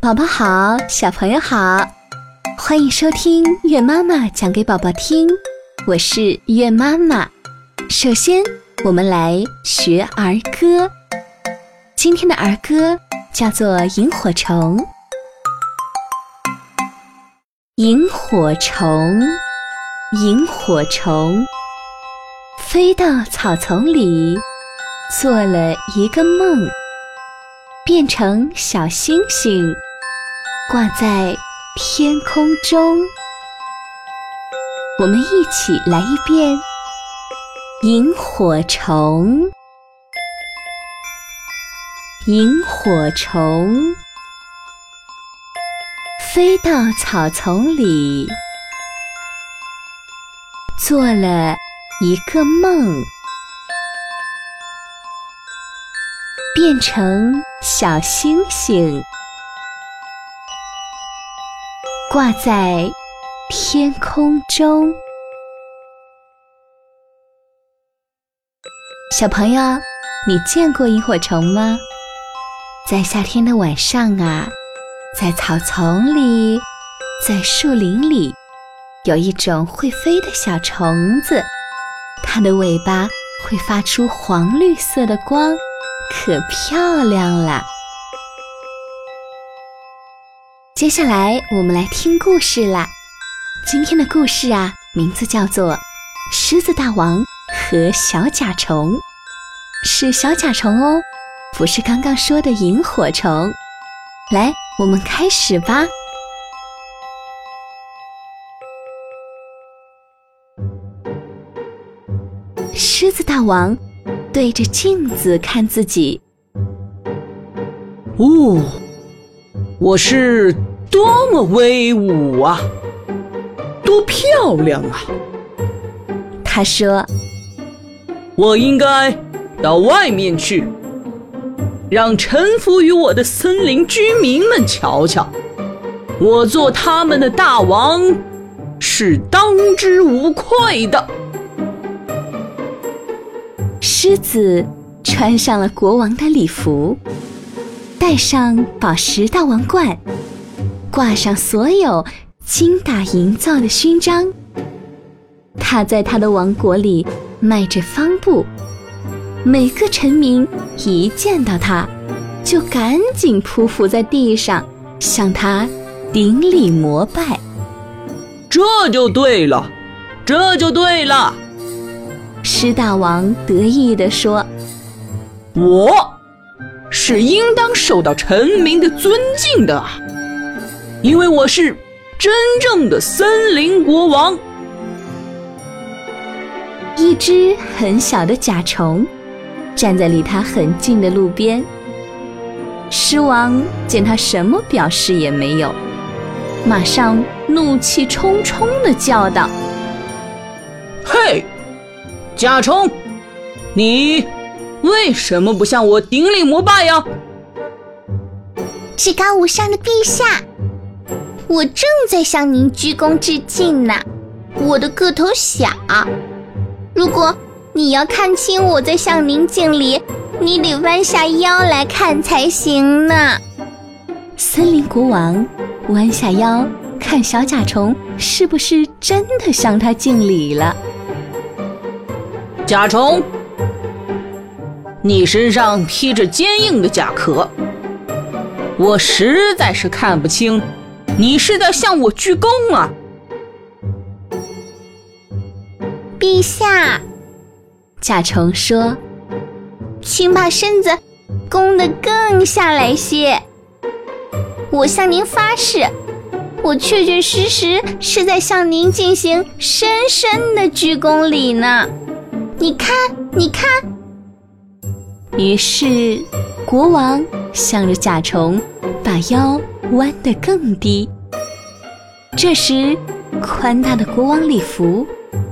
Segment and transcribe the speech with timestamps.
[0.00, 1.84] 宝宝好，小朋友好，
[2.56, 5.28] 欢迎收听月妈妈讲给宝宝听。
[5.88, 7.28] 我是月妈妈。
[7.90, 8.40] 首先，
[8.84, 10.88] 我们来学儿歌。
[11.96, 12.96] 今天的儿歌
[13.32, 14.78] 叫做《萤火虫》。
[17.74, 19.20] 萤火虫，
[20.12, 21.44] 萤火虫，
[22.68, 24.38] 飞到草丛里，
[25.20, 26.68] 做了一个梦，
[27.84, 29.74] 变成小星星。
[30.70, 31.34] 挂在
[31.76, 32.98] 天空中，
[34.98, 36.60] 我们一起来一遍：
[37.84, 39.50] 萤火虫，
[42.26, 43.94] 萤火虫，
[46.34, 48.28] 飞到草丛里，
[50.86, 51.56] 做了
[52.02, 53.02] 一个梦，
[56.54, 59.02] 变成小星星。
[62.10, 62.90] 挂在
[63.50, 64.90] 天空中，
[69.14, 69.60] 小朋友，
[70.26, 71.78] 你见过萤火虫吗？
[72.88, 74.48] 在夏天的晚上啊，
[75.20, 76.58] 在草丛里，
[77.26, 78.34] 在树林里，
[79.04, 81.44] 有一种会飞的小虫子，
[82.22, 83.06] 它的尾巴
[83.44, 85.54] 会发出黄绿色的光，
[86.10, 87.62] 可漂亮了。
[90.78, 92.86] 接下来我们来听故事啦。
[93.66, 95.72] 今天的故事啊，名字叫做
[96.30, 97.24] 《狮子大王
[97.68, 98.92] 和小甲虫》，
[99.82, 101.00] 是小甲虫哦，
[101.54, 103.52] 不是刚刚说的萤火虫。
[104.30, 105.84] 来，我们开始吧。
[112.72, 113.76] 狮子大王
[114.32, 116.20] 对着镜子看自己，
[118.16, 118.62] 哦，
[119.80, 120.54] 我是。
[120.90, 122.60] 多么威武啊！
[123.84, 125.00] 多漂亮啊！
[126.44, 127.06] 他说
[128.34, 129.16] ：“我应该
[129.62, 130.64] 到外面去，
[131.90, 135.28] 让臣服于我的森林居民们瞧瞧，
[136.18, 138.02] 我做他们的大王
[138.80, 141.06] 是当之无愧的。”
[143.80, 144.64] 狮子
[145.04, 146.96] 穿上了国王的礼服，
[147.98, 149.98] 戴上宝石大王冠。
[150.90, 152.04] 挂上所有
[152.44, 154.32] 精打营造的勋章，
[155.58, 157.06] 他在他的王国里
[157.40, 158.44] 迈着方步，
[159.44, 160.46] 每个臣民
[160.78, 161.86] 一见到他，
[162.42, 164.66] 就赶紧匍匐在地上
[164.98, 165.68] 向他
[166.12, 167.38] 顶礼膜拜。
[168.48, 169.70] 这就对了，
[170.24, 171.34] 这就对了。
[172.42, 174.44] 狮大王得意地说
[175.54, 175.90] ：“我
[176.88, 179.84] 是应当受到臣民的尊敬的。”
[181.02, 181.74] 因为我是
[182.18, 184.36] 真正的森林国王。
[186.96, 189.06] 一只很小的甲虫
[189.76, 191.64] 站在离他很近的路边。
[192.90, 195.72] 狮王见他什么表示也没有，
[196.66, 199.48] 马上怒气冲冲的叫道
[201.04, 201.44] ：“嘿，
[202.34, 202.90] 甲虫，
[203.74, 204.26] 你
[204.82, 207.04] 为什么不向我顶礼膜拜呀？”
[208.96, 210.42] 至高无上的陛下。
[211.48, 213.94] 我正在向您鞠躬致敬呢，
[214.54, 215.66] 我的个头小，
[216.94, 217.34] 如果
[217.72, 220.02] 你要看清我在向您敬礼，
[220.40, 223.38] 你得弯下腰来看才行呢。
[224.36, 225.44] 森林国王
[225.88, 226.66] 弯下腰
[227.00, 230.76] 看小甲虫是不是真的向他敬礼了。
[232.66, 233.22] 甲虫，
[235.00, 237.48] 你身上披着坚硬的甲壳，
[238.76, 240.60] 我实在是看不清。
[241.16, 242.90] 你是在向我鞠躬啊，
[246.18, 247.00] 陛下。
[248.00, 248.96] 甲虫说
[250.00, 250.90] ：“请把身子
[251.50, 253.42] 弓得更下来些。
[254.70, 255.88] 我向您发誓，
[256.62, 261.88] 我确确实实是在向您进行深深的鞠躬礼呢。
[262.58, 262.94] 你看，
[263.32, 263.66] 你看。”
[265.36, 266.22] 于是，
[266.64, 268.60] 国王向着甲虫
[269.02, 269.60] 把腰。
[269.92, 271.08] 弯得更低。
[272.36, 272.94] 这时，
[273.40, 275.06] 宽大的国王礼服、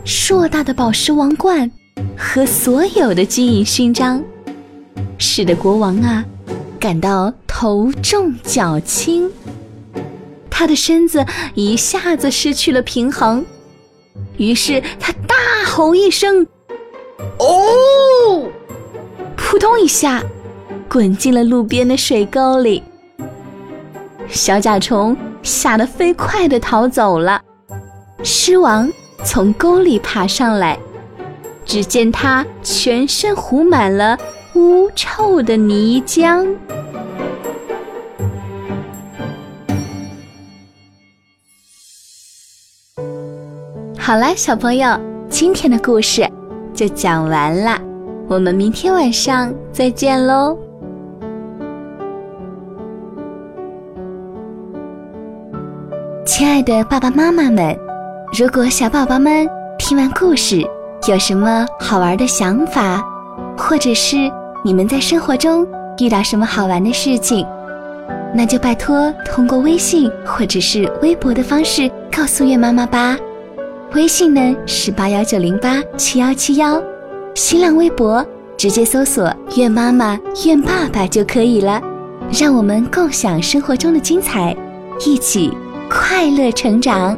[0.04, 1.70] 硕大的宝石王冠
[2.14, 4.22] 和所有的金银勋章，
[5.16, 6.22] 使得国王啊
[6.78, 9.32] 感到头重脚轻。
[10.50, 11.24] 他的身子
[11.54, 13.42] 一下子失去了平衡，
[14.36, 15.34] 于是他大
[15.64, 16.46] 吼一声
[17.40, 18.50] ：“哦！”
[19.48, 20.20] 扑通一下，
[20.88, 22.82] 滚进了路边的水沟里。
[24.28, 27.40] 小甲虫吓得飞快地逃走了。
[28.24, 28.90] 狮王
[29.22, 30.76] 从沟里爬上来，
[31.64, 34.18] 只见他全身糊满了
[34.56, 36.44] 污臭的泥浆。
[43.96, 45.00] 好啦，小朋友，
[45.30, 46.28] 今天的故事
[46.74, 47.80] 就讲完了，
[48.28, 50.58] 我们明天晚上再见喽。
[56.24, 57.78] 亲爱的爸爸妈妈们，
[58.36, 60.60] 如果小宝宝们听完故事
[61.08, 63.00] 有什么好玩的想法，
[63.56, 64.16] 或者是
[64.64, 65.64] 你们在生活中
[66.00, 67.46] 遇到什么好玩的事情，
[68.34, 73.16] 那就拜托通过微信或者是微博的方式告诉月妈妈吧。
[73.94, 76.82] 微信呢是八幺九零八七幺七幺，
[77.36, 81.78] 新浪微博直接搜索“愿妈妈愿爸爸”就可以了。
[82.32, 84.56] 让我们共享生活中的精彩，
[85.04, 85.52] 一起
[85.86, 87.14] 快乐成长。